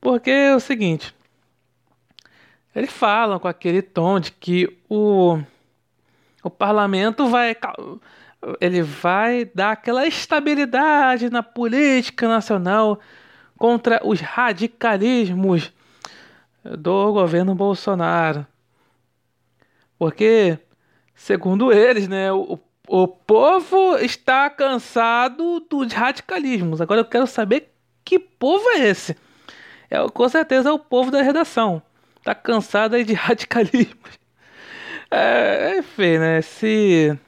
Porque 0.00 0.30
é 0.30 0.54
o 0.54 0.60
seguinte, 0.60 1.14
eles 2.74 2.92
falam 2.92 3.38
com 3.38 3.48
aquele 3.48 3.82
tom 3.82 4.20
de 4.20 4.30
que 4.30 4.78
o, 4.88 5.38
o 6.42 6.50
parlamento 6.50 7.28
vai 7.28 7.56
ele 8.60 8.82
vai 8.82 9.44
dar 9.52 9.72
aquela 9.72 10.06
estabilidade 10.06 11.28
na 11.28 11.42
política 11.42 12.28
nacional 12.28 13.00
contra 13.56 14.00
os 14.04 14.20
radicalismos 14.20 15.72
do 16.62 17.12
governo 17.12 17.54
Bolsonaro. 17.54 18.46
Porque, 19.98 20.58
segundo 21.14 21.72
eles, 21.72 22.06
né, 22.06 22.32
o, 22.32 22.58
o 22.88 23.06
povo 23.06 23.98
está 23.98 24.48
cansado 24.48 25.60
dos 25.60 25.92
radicalismos. 25.92 26.80
Agora 26.80 27.02
eu 27.02 27.04
quero 27.04 27.26
saber 27.26 27.70
que 28.04 28.18
povo 28.18 28.64
é 28.70 28.88
esse. 28.88 29.14
É, 29.90 29.98
com 30.08 30.28
certeza 30.28 30.70
é 30.70 30.72
o 30.72 30.78
povo 30.78 31.10
da 31.10 31.22
redação. 31.22 31.82
Está 32.16 32.34
cansado 32.34 32.96
aí 32.96 33.04
de 33.04 33.12
radicalismos. 33.14 34.18
É, 35.10 35.78
enfim, 35.78 36.18
né? 36.18 36.40
Se 36.42 37.18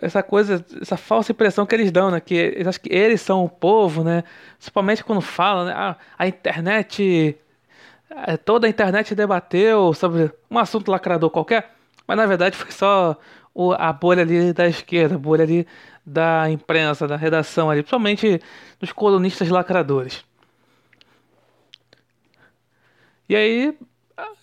essa 0.00 0.22
coisa, 0.22 0.64
essa 0.80 0.96
falsa 0.96 1.32
impressão 1.32 1.66
que 1.66 1.74
eles 1.74 1.90
dão, 1.90 2.10
né? 2.10 2.20
Que 2.20 2.34
eles 2.34 2.66
acham 2.66 2.82
que 2.82 2.92
eles 2.92 3.20
são 3.20 3.44
o 3.44 3.48
povo, 3.48 4.02
né? 4.02 4.24
Principalmente 4.56 5.04
quando 5.04 5.20
falam, 5.20 5.66
né? 5.66 5.74
Ah, 5.76 5.96
a 6.18 6.26
internet, 6.26 7.36
é, 8.26 8.36
toda 8.36 8.66
a 8.66 8.70
internet 8.70 9.14
debateu 9.14 9.92
sobre 9.92 10.32
um 10.50 10.58
assunto 10.58 10.90
lacrador 10.90 11.30
qualquer. 11.30 11.81
Mas 12.06 12.16
na 12.16 12.26
verdade 12.26 12.56
foi 12.56 12.70
só 12.70 13.16
o, 13.54 13.72
a 13.72 13.92
bolha 13.92 14.22
ali 14.22 14.52
da 14.52 14.66
esquerda, 14.68 15.14
a 15.14 15.18
bolha 15.18 15.44
ali 15.44 15.66
da 16.04 16.50
imprensa, 16.50 17.06
da 17.06 17.16
redação 17.16 17.70
ali, 17.70 17.82
principalmente 17.82 18.40
dos 18.80 18.92
colunistas 18.92 19.48
lacradores. 19.48 20.24
E 23.28 23.36
aí, 23.36 23.78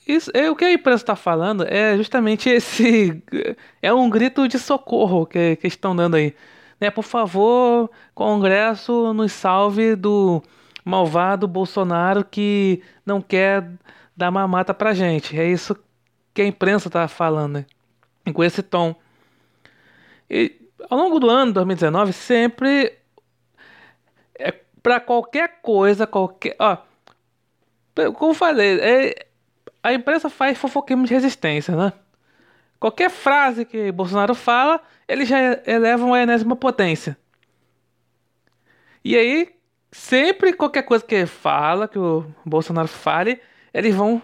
isso, 0.07 0.31
é, 0.33 0.49
o 0.49 0.55
que 0.55 0.65
a 0.65 0.73
imprensa 0.73 1.03
está 1.03 1.15
falando 1.15 1.63
é 1.67 1.95
justamente 1.97 2.49
esse. 2.49 3.21
É 3.81 3.93
um 3.93 4.09
grito 4.09 4.47
de 4.47 4.59
socorro 4.59 5.25
que, 5.25 5.55
que 5.57 5.67
estão 5.67 5.95
dando 5.95 6.15
aí. 6.15 6.35
Né? 6.79 6.89
Por 6.89 7.03
favor, 7.03 7.89
Congresso, 8.13 9.13
nos 9.13 9.31
salve 9.31 9.95
do 9.95 10.41
malvado 10.83 11.47
Bolsonaro 11.47 12.23
que 12.25 12.81
não 13.05 13.21
quer 13.21 13.69
dar 14.17 14.31
mamata 14.31 14.73
pra 14.73 14.93
gente. 14.93 15.37
É 15.39 15.47
isso 15.47 15.75
que 16.33 16.41
a 16.41 16.45
imprensa 16.45 16.87
está 16.87 17.07
falando, 17.07 17.53
né? 17.53 17.65
com 18.33 18.43
esse 18.43 18.61
tom. 18.61 18.95
E 20.29 20.55
ao 20.89 20.97
longo 20.97 21.19
do 21.19 21.29
ano 21.29 21.53
2019, 21.53 22.13
sempre 22.13 22.97
é 24.37 24.51
para 24.81 24.99
qualquer 24.99 25.59
coisa, 25.61 26.07
qualquer, 26.07 26.55
ó, 26.59 26.77
como 28.13 28.33
falei, 28.33 28.79
é, 28.79 29.27
a 29.83 29.93
imprensa 29.93 30.29
faz 30.29 30.57
fofoquismo 30.57 31.05
de 31.05 31.13
resistência, 31.13 31.75
né? 31.75 31.93
Qualquer 32.79 33.09
frase 33.09 33.65
que 33.65 33.91
Bolsonaro 33.91 34.33
fala, 34.33 34.81
eles 35.07 35.27
já 35.27 35.37
elevam 35.65 36.13
a 36.13 36.21
enésima 36.21 36.55
potência. 36.55 37.17
E 39.03 39.17
aí, 39.17 39.49
sempre 39.91 40.53
qualquer 40.53 40.83
coisa 40.83 41.03
que 41.03 41.25
fala, 41.25 41.89
que 41.89 41.99
o 41.99 42.25
Bolsonaro 42.45 42.87
fale, 42.87 43.41
eles 43.73 43.93
vão 43.93 44.21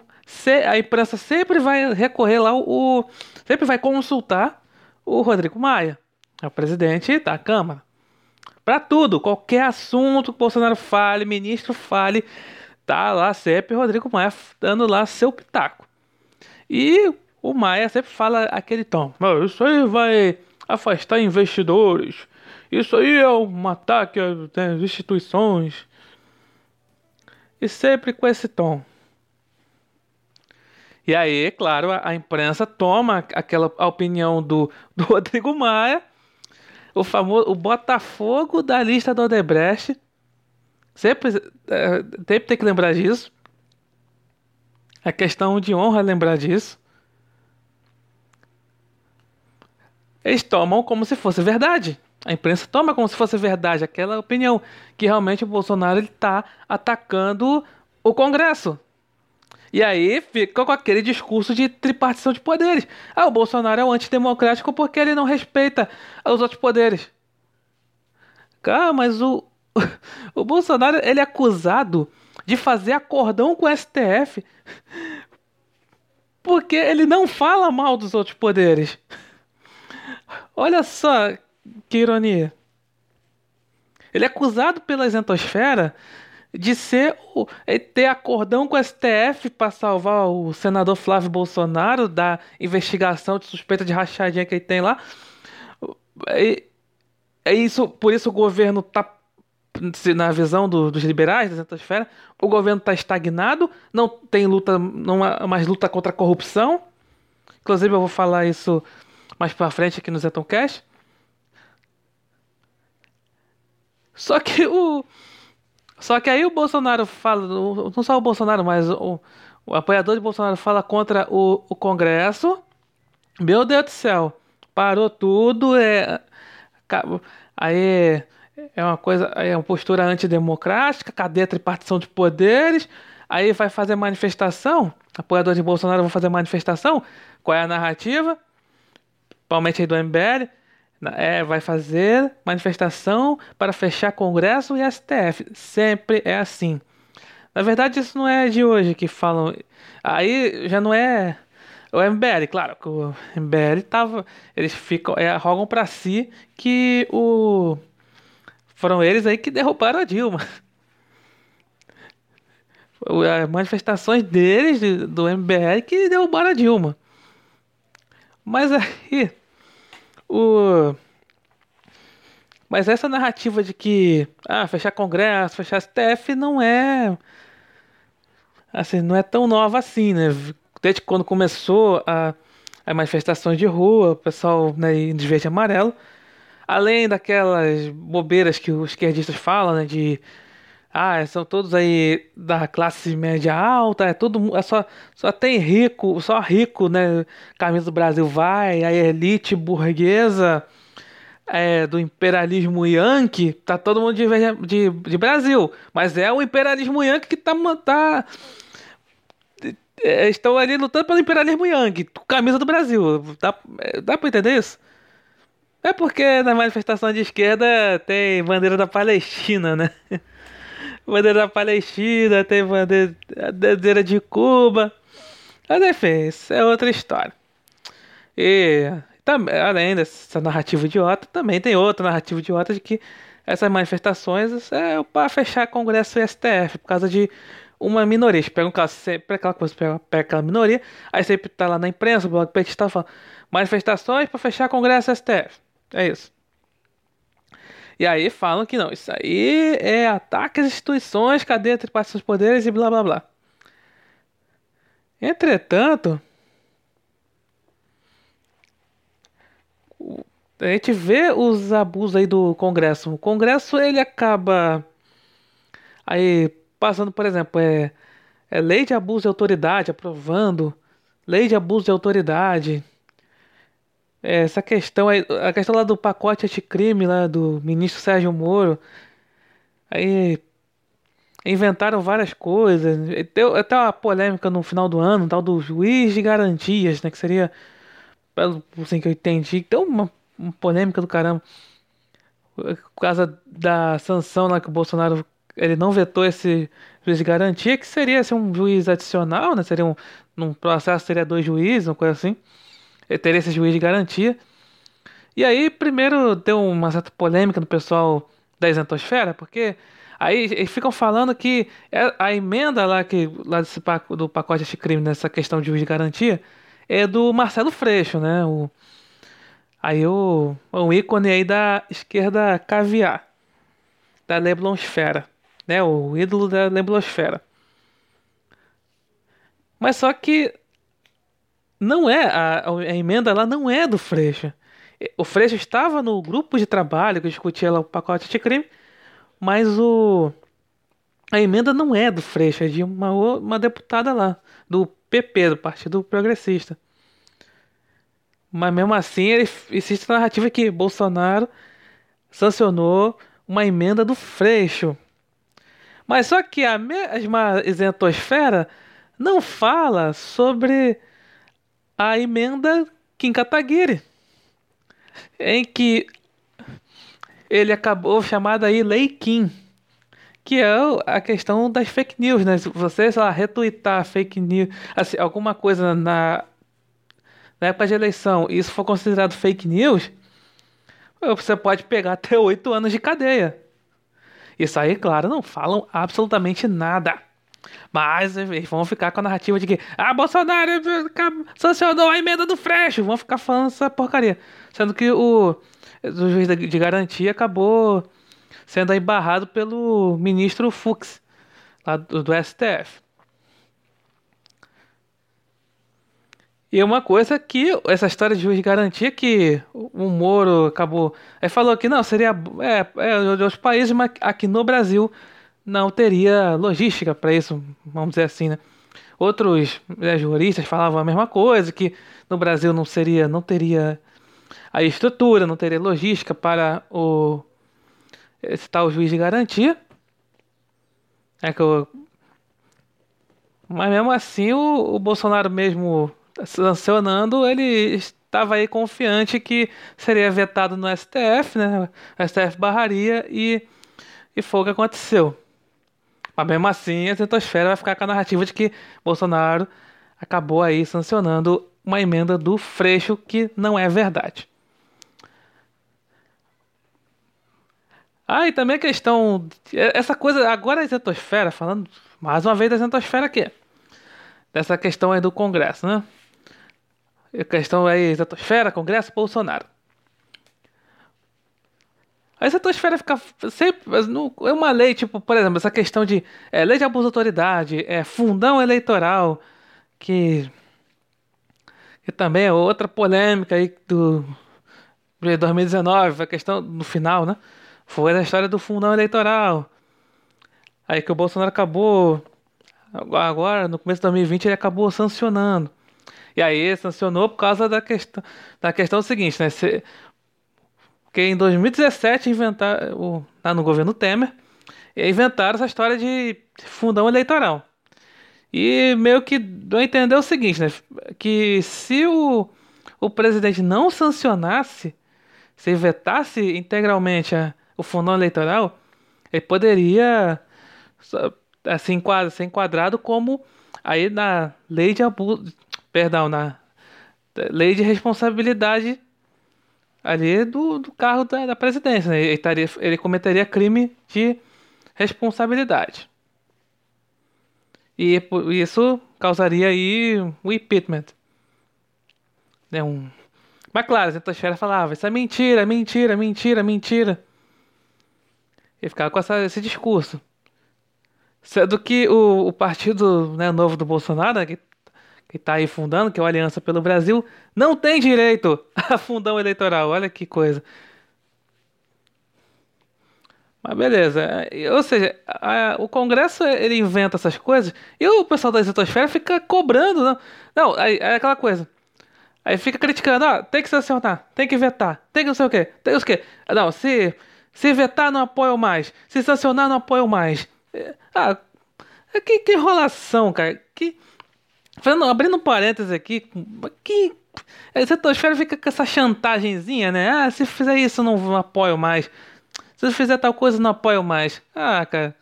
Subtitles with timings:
[0.68, 3.06] a imprensa sempre vai recorrer lá, o,
[3.46, 4.64] sempre vai consultar
[5.06, 6.00] o Rodrigo Maia,
[6.42, 7.84] é o presidente da Câmara.
[8.64, 12.26] Para tudo, qualquer assunto que o Bolsonaro fale, ministro fale,
[12.86, 15.88] tá lá sempre Rodrigo Maia dando lá seu pitaco.
[16.68, 19.14] E o Maia sempre fala aquele tom.
[19.46, 22.28] Isso aí vai afastar investidores.
[22.72, 25.88] Isso aí é um ataque às instituições.
[27.62, 28.84] E sempre com esse tom.
[31.08, 36.02] E aí, claro, a, a imprensa toma aquela opinião do, do Rodrigo Maia,
[36.94, 40.00] o famoso o Botafogo da lista do Odebrecht.
[40.96, 41.30] Sempre,
[41.68, 43.32] é, sempre tem que lembrar disso.
[45.04, 46.80] É questão de honra lembrar disso.
[50.24, 52.00] Eles tomam como se fosse verdade.
[52.26, 54.60] A imprensa toma como se fosse verdade aquela opinião
[54.98, 57.64] que realmente o Bolsonaro está atacando
[58.04, 58.80] o Congresso.
[59.76, 62.88] E aí fica com aquele discurso de tripartição de poderes.
[63.14, 65.90] Ah, o Bolsonaro é o antidemocrático porque ele não respeita
[66.24, 67.12] os outros poderes.
[68.64, 69.44] Ah, mas o,
[70.34, 72.10] o Bolsonaro ele é acusado
[72.46, 74.46] de fazer acordão com o STF
[76.42, 78.98] porque ele não fala mal dos outros poderes.
[80.56, 81.38] Olha só
[81.90, 82.54] que ironia.
[84.14, 85.94] Ele é acusado pela isentosfera
[86.58, 92.08] de ser o, é, ter acordão com o STF para salvar o senador Flávio Bolsonaro
[92.08, 94.98] da investigação de suspeita de rachadinha que ele tem lá.
[97.44, 99.16] É isso, por isso o governo está
[100.16, 102.10] na visão do, dos liberais da isentosfera,
[102.42, 106.82] o governo está estagnado, não tem luta, não há mais luta contra a corrupção.
[107.62, 108.82] Inclusive eu vou falar isso
[109.38, 110.84] mais para frente aqui no Zetoncast.
[114.14, 115.04] Só que o
[116.06, 119.20] só que aí o Bolsonaro fala, não só o Bolsonaro, mas o,
[119.66, 122.60] o apoiador de Bolsonaro fala contra o, o Congresso.
[123.42, 124.40] Meu Deus do céu,
[124.76, 126.22] parou tudo, é
[127.58, 128.24] aí
[128.76, 132.88] é uma coisa, é uma postura antidemocrática, cadê a tripartição de poderes?
[133.28, 137.02] Aí vai fazer manifestação, apoiador de Bolsonaro vão fazer manifestação,
[137.42, 138.38] qual é a narrativa?
[139.30, 140.50] Principalmente aí do MBL,
[141.16, 145.46] é, vai fazer manifestação para fechar Congresso e STF.
[145.54, 146.80] Sempre é assim.
[147.54, 149.56] Na verdade, isso não é de hoje que falam.
[150.04, 151.38] Aí já não é
[151.92, 154.26] o MBL, claro, que o MBL tava.
[154.56, 155.16] Eles ficam.
[155.18, 157.78] É, rogam para si que o.
[158.76, 160.40] Foram eles aí que derrubaram a Dilma.
[163.42, 166.98] As manifestações deles, do MBL, que derrubaram a Dilma.
[168.44, 169.32] Mas aí
[170.36, 170.96] o
[172.68, 177.18] mas essa narrativa de que ah, fechar Congresso, fechar STF não é
[178.74, 180.30] assim, não é tão nova assim, né?
[180.82, 182.34] Desde quando começou a,
[182.86, 185.94] as manifestações de rua, o pessoal né, de verde e amarelo,
[186.68, 190.20] além daquelas bobeiras que os esquerdistas falam, né, de
[190.98, 196.22] ah, são todos aí da classe média alta, é tudo, é só, só tem rico,
[196.22, 197.26] só rico, né?
[197.58, 200.66] Camisa do Brasil vai, a elite burguesa
[201.46, 204.26] é, do imperialismo yankee, tá todo mundo de,
[204.66, 208.26] de, de Brasil, mas é o imperialismo yankee que tá, tá
[210.02, 213.54] é, estão ali lutando pelo imperialismo yankee, camisa do Brasil, dá,
[214.02, 214.80] dá pra entender isso?
[215.84, 217.66] É porque na manifestação de esquerda
[218.08, 219.92] tem bandeira da Palestina, né?
[221.06, 223.16] bandeira da Palestina, tem bandeira,
[223.54, 224.92] bandeira de Cuba.
[225.68, 227.34] Mas enfim, isso é outra história.
[228.38, 228.92] E
[229.24, 233.00] também, além dessa narrativa idiota, também tem outra narrativa idiota de que
[233.46, 237.30] essas manifestações é para fechar Congresso e STF, por causa de
[237.80, 238.44] uma minoria.
[238.44, 240.82] Pegam um caso, sempre aquela coisa, pega, pega aquela minoria,
[241.12, 243.08] aí sempre tá lá na imprensa, o blog petista falando
[243.52, 245.60] manifestações para fechar Congresso e STF.
[245.94, 246.35] É isso.
[248.00, 252.66] E aí falam que não, isso aí é ataque às instituições, cadeia entre seus poderes
[252.66, 253.24] e blá blá blá.
[255.22, 256.22] Entretanto,
[260.60, 263.14] a gente vê os abusos aí do Congresso.
[263.14, 264.86] O Congresso ele acaba
[266.06, 266.50] aí
[266.80, 267.92] passando, por exemplo, é,
[268.52, 270.74] é lei de abuso de autoridade, aprovando
[271.26, 272.84] lei de abuso de autoridade
[274.26, 278.80] essa questão aí, a questão lá do pacote anticrime lá do ministro Sérgio Moro,
[279.90, 280.40] aí
[281.46, 282.98] inventaram várias coisas,
[283.36, 287.18] deu até uma polêmica no final do ano, tal do juiz de garantias, né, que
[287.18, 287.52] seria
[288.34, 291.42] pelo assim que eu entendi, deu uma, uma polêmica do caramba
[292.56, 296.70] por causa da sanção lá que o Bolsonaro ele não vetou esse
[297.06, 299.64] juiz de garantia, que seria assim, um juiz adicional, né?
[299.64, 299.96] Seria um
[300.36, 302.36] num processo seria dois juízes, uma coisa assim
[303.22, 304.38] teria esse juiz de garantia.
[305.36, 309.76] E aí, primeiro deu uma certa polêmica no pessoal da isentosfera, porque
[310.20, 313.82] aí eles ficam falando que é a emenda lá, que, lá desse,
[314.12, 316.42] do pacote de crime, nessa questão de juiz de garantia,
[316.88, 318.46] é do Marcelo Freixo, né?
[318.46, 318.70] O,
[319.82, 323.28] aí o, o ícone aí da esquerda caviar,
[324.28, 325.28] da Leblonsfera,
[325.68, 325.84] né?
[325.84, 327.42] O ídolo da Leblonsfera.
[329.80, 330.54] Mas só que
[331.86, 334.52] não é a, a emenda lá não é do Freixo.
[335.18, 338.66] O Freixo estava no grupo de trabalho que discutia lá o pacote de crime,
[339.40, 340.34] mas o
[341.32, 344.38] a emenda não é do Freixo, é de uma, uma deputada lá,
[344.70, 346.78] do PP, do Partido Progressista.
[348.52, 351.50] Mas mesmo assim, ele, existe a narrativa que Bolsonaro
[352.32, 354.96] sancionou uma emenda do Freixo.
[356.08, 358.68] Mas só que a mesma isentosfera
[359.18, 361.00] não fala sobre
[361.98, 362.86] a emenda
[363.18, 364.02] Kim Kataguiri,
[365.40, 366.08] em que
[367.50, 369.52] ele acabou chamada aí Lei Kim,
[370.44, 370.76] que é
[371.06, 372.58] a questão das fake news, né?
[372.58, 376.44] Se você, sei lá, retweetar fake news, assim, alguma coisa na,
[377.60, 380.12] na época de eleição, e isso for considerado fake news,
[381.22, 383.58] você pode pegar até oito anos de cadeia.
[384.58, 387.20] Isso aí, claro, não falam absolutamente nada.
[387.92, 390.72] Mas eles vão ficar com a narrativa de que ah, Bolsonaro
[391.58, 393.04] sancionou a emenda do Freixo.
[393.04, 394.38] Vão ficar falando essa porcaria.
[394.74, 395.56] Sendo que o,
[396.04, 398.04] o juiz de garantia acabou
[398.66, 401.22] sendo embarrado pelo ministro Fux,
[401.86, 403.06] lá do, do STF.
[406.72, 411.16] E uma coisa que essa história de juiz de garantia que o Moro acabou.
[411.42, 412.36] Aí falou que não, seria.
[412.60, 415.10] É, é de outros países, mas aqui no Brasil
[415.66, 418.60] não teria logística para isso, vamos dizer assim, né?
[419.18, 421.96] Outros né, juristas falavam a mesma coisa, que
[422.30, 424.00] no Brasil não seria, não teria
[424.72, 427.42] a estrutura, não teria logística para o
[428.44, 429.78] esse tal juiz de garantia.
[431.42, 431.88] É que eu,
[433.68, 436.12] mas mesmo assim o, o Bolsonaro mesmo
[436.46, 441.90] sancionando, ele estava aí confiante que seria vetado no STF, né?
[442.20, 443.66] O STF barraria e,
[444.36, 445.36] e foi o que aconteceu.
[446.36, 448.72] Mas mesmo assim, a centosfera vai ficar com a narrativa de que
[449.04, 449.68] Bolsonaro
[450.20, 454.50] acabou aí sancionando uma emenda do Freixo que não é verdade.
[458.28, 459.48] Ah, e também a questão.
[459.74, 460.50] Essa coisa.
[460.50, 461.90] Agora a isentosfera, falando
[462.20, 463.52] mais uma vez da isentosfera aqui.
[464.52, 466.04] Dessa questão aí do Congresso, né?
[467.38, 469.66] A questão aí, isentosfera, Congresso, Bolsonaro.
[472.46, 473.82] A estratosfera fica sempre.
[474.48, 477.84] É uma lei, tipo, por exemplo, essa questão de é, lei de abuso de autoridade,
[477.88, 479.42] é, fundão eleitoral,
[479.98, 480.48] que,
[482.04, 484.24] que também é outra polêmica aí do,
[485.20, 487.36] de 2019, a questão no final, né?
[487.88, 489.68] Foi a história do fundão eleitoral.
[490.88, 492.24] Aí que o Bolsonaro acabou.
[492.94, 495.72] Agora, no começo de 2020, ele acabou sancionando.
[496.36, 498.24] E aí sancionou por causa da questão,
[498.60, 499.50] da questão seguinte, né?
[499.50, 499.84] Se,
[501.16, 504.34] porque em 2017 inventaram, tá no governo Temer,
[504.98, 507.66] inventaram essa história de fundão eleitoral.
[508.52, 510.68] E meio que deu a entender o seguinte, né?
[511.18, 512.50] Que se o,
[513.00, 514.94] o presidente não sancionasse,
[515.56, 518.78] se vetasse integralmente a, o fundão eleitoral,
[519.32, 520.38] ele poderia
[521.64, 523.42] assim, ser enquadrado como
[523.82, 525.46] aí na lei de abuso,
[525.94, 526.60] perdão, na
[527.52, 529.00] lei de responsabilidade
[530.06, 532.12] ali do, do carro da, da presidência.
[532.12, 532.22] Né?
[532.22, 532.40] Ele,
[532.80, 534.38] ele cometeria crime de
[534.94, 536.08] responsabilidade.
[537.98, 538.22] E
[538.52, 541.06] isso causaria aí o impeachment.
[542.70, 542.84] Né?
[542.84, 543.10] Um...
[543.74, 547.24] Mas claro, a Zetosfera falava, isso é mentira, mentira, mentira, mentira.
[548.82, 550.22] E ficava com essa, esse discurso.
[551.42, 554.60] Sendo que o, o partido né, novo do Bolsonaro, né, que
[555.28, 559.40] que está aí fundando, que é o Aliança pelo Brasil, não tem direito a fundão
[559.40, 559.90] eleitoral.
[559.90, 560.64] Olha que coisa.
[563.62, 564.48] Mas beleza.
[564.72, 569.40] Ou seja, a, o Congresso ele inventa essas coisas e o pessoal da exotosfera fica
[569.40, 570.04] cobrando.
[570.04, 570.18] Não,
[570.56, 571.68] não aí, é aquela coisa.
[572.44, 575.50] Aí fica criticando, ah, tem que sancionar, tem que vetar, tem que não sei o
[575.50, 576.22] quê, tem o quê.
[576.48, 577.16] Não, se,
[577.52, 580.48] se vetar não apoio mais, se sancionar não apoio mais.
[580.72, 581.36] É, ah,
[582.24, 583.60] que, que enrolação, cara.
[583.74, 583.98] Que,
[584.82, 586.28] Fazendo, abrindo um parênteses aqui,
[586.84, 587.14] que
[587.74, 590.10] a Zetosfera fica com essa chantagemzinha, né?
[590.10, 592.10] Ah, se fizer isso, não apoio mais.
[592.78, 594.42] Se fizer tal coisa, não apoio mais.
[594.54, 595.16] Ah, cara.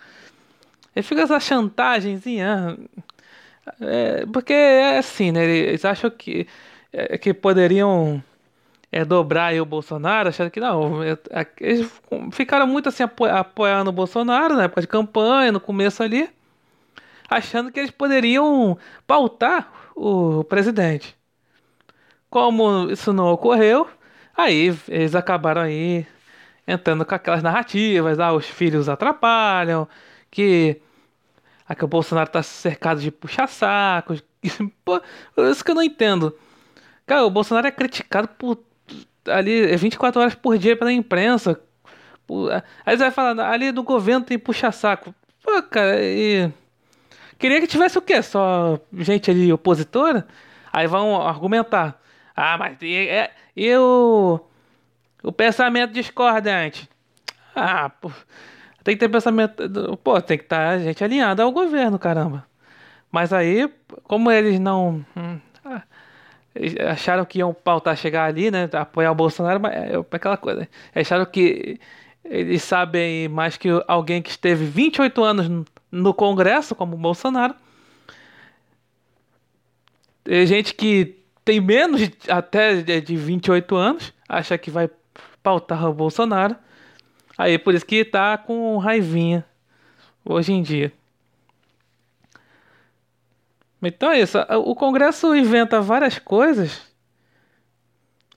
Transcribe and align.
Ele 0.95 1.03
fica 1.03 1.21
essa 1.21 1.39
chantagemzinha. 1.39 2.77
É, 3.81 4.25
porque 4.25 4.53
é 4.53 4.97
assim, 4.97 5.31
né? 5.31 5.45
Eles 5.45 5.85
acham 5.85 6.09
que, 6.09 6.47
é, 6.91 7.17
que 7.17 7.33
poderiam 7.33 8.21
é, 8.91 9.05
dobrar 9.05 9.53
o 9.55 9.65
Bolsonaro, 9.65 10.29
achando 10.29 10.51
que 10.51 10.59
não. 10.59 11.01
É, 11.03 11.17
é, 11.29 11.47
eles 11.61 11.91
ficaram 12.31 12.67
muito 12.67 12.89
assim 12.89 13.03
apoiando 13.03 13.89
o 13.89 13.93
Bolsonaro 13.93 14.55
na 14.55 14.63
época 14.63 14.81
de 14.81 14.87
campanha, 14.87 15.51
no 15.51 15.59
começo 15.59 16.03
ali 16.03 16.29
achando 17.37 17.71
que 17.71 17.79
eles 17.79 17.91
poderiam 17.91 18.77
pautar 19.07 19.71
o 19.95 20.43
presidente. 20.43 21.15
como 22.29 22.89
isso 22.91 23.13
não 23.13 23.27
ocorreu, 23.31 23.87
aí 24.35 24.75
eles 24.89 25.15
acabaram 25.15 25.61
aí 25.61 26.05
entrando 26.67 27.05
com 27.05 27.15
aquelas 27.15 27.43
narrativas, 27.43 28.19
ah, 28.19 28.33
os 28.33 28.45
filhos 28.47 28.89
atrapalham, 28.89 29.87
que, 30.31 30.81
ah, 31.67 31.75
que 31.75 31.85
o 31.85 31.87
Bolsonaro 31.87 32.29
tá 32.29 32.41
cercado 32.43 33.01
de 33.01 33.11
puxa-sacos. 33.11 34.23
Pô, 34.85 35.01
isso 35.51 35.63
que 35.63 35.71
eu 35.71 35.75
não 35.75 35.83
entendo. 35.83 36.35
Cara, 37.05 37.25
o 37.25 37.29
Bolsonaro 37.29 37.67
é 37.67 37.71
criticado 37.71 38.27
por 38.29 38.59
ali 39.27 39.75
24 39.77 40.21
horas 40.21 40.35
por 40.35 40.57
dia 40.57 40.75
pela 40.77 40.91
imprensa. 40.91 41.59
Aí 42.85 42.97
você 42.97 43.03
vai 43.03 43.11
falar, 43.11 43.49
ali 43.51 43.71
do 43.71 43.83
governo 43.83 44.25
tem 44.25 44.39
puxa-saco. 44.39 45.13
Pô, 45.43 45.61
cara, 45.63 46.01
e. 46.01 46.51
Queria 47.37 47.59
que 47.61 47.67
tivesse 47.67 47.97
o 47.97 48.01
quê? 48.01 48.21
Só 48.21 48.79
gente 48.93 49.29
ali 49.29 49.51
opositora? 49.51 50.27
Aí 50.71 50.87
vão 50.87 51.21
argumentar. 51.21 51.99
Ah, 52.35 52.57
mas 52.57 52.77
e, 52.81 53.09
e, 53.09 53.29
e 53.55 53.75
o, 53.77 54.39
o 55.23 55.31
pensamento 55.31 55.93
discordante? 55.93 56.89
Ah, 57.55 57.89
pô, 57.89 58.11
tem 58.83 58.95
que 58.95 58.99
ter 58.99 59.09
pensamento. 59.09 59.97
Pô, 60.03 60.19
tem 60.21 60.37
que 60.37 60.45
estar 60.45 60.77
tá 60.77 60.79
gente 60.79 61.03
alinhada 61.03 61.43
ao 61.43 61.51
governo, 61.51 61.99
caramba. 61.99 62.45
Mas 63.11 63.31
aí, 63.31 63.71
como 64.03 64.31
eles 64.31 64.59
não. 64.59 65.05
Hum, 65.15 65.39
ah, 65.65 65.83
acharam 66.91 67.25
que 67.25 67.39
iam 67.39 67.53
pautar 67.53 67.95
chegar 67.95 68.25
ali, 68.25 68.49
né? 68.51 68.69
Apoiar 68.73 69.11
o 69.11 69.15
Bolsonaro, 69.15 69.59
mas 69.59 69.73
é, 69.73 69.93
é 69.95 69.97
aquela 70.11 70.37
coisa. 70.37 70.67
Acharam 70.95 71.25
que 71.25 71.79
eles 72.25 72.63
sabem 72.63 73.27
mais 73.27 73.57
que 73.57 73.69
alguém 73.87 74.21
que 74.21 74.29
esteve 74.29 74.65
28 74.65 75.23
anos 75.23 75.65
no 75.93 76.11
Congresso, 76.11 76.73
como 76.73 76.95
o 76.95 76.99
Bolsonaro. 76.99 77.53
Tem 80.23 80.43
gente 80.47 80.73
que 80.73 81.19
tem 81.45 81.61
menos 81.61 82.01
até 82.27 82.81
de 82.81 83.15
28 83.15 83.75
anos, 83.75 84.13
acha 84.27 84.57
que 84.57 84.71
vai 84.71 84.89
pautar 85.43 85.87
o 85.87 85.93
Bolsonaro. 85.93 86.55
Aí 87.37 87.59
por 87.59 87.75
isso 87.75 87.85
que 87.85 88.03
tá 88.03 88.35
com 88.39 88.77
raivinha 88.77 89.45
hoje 90.25 90.51
em 90.51 90.63
dia. 90.63 90.91
Então 93.79 94.11
é 94.11 94.21
isso. 94.21 94.39
O 94.65 94.73
Congresso 94.75 95.35
inventa 95.35 95.79
várias 95.79 96.17
coisas. 96.17 96.81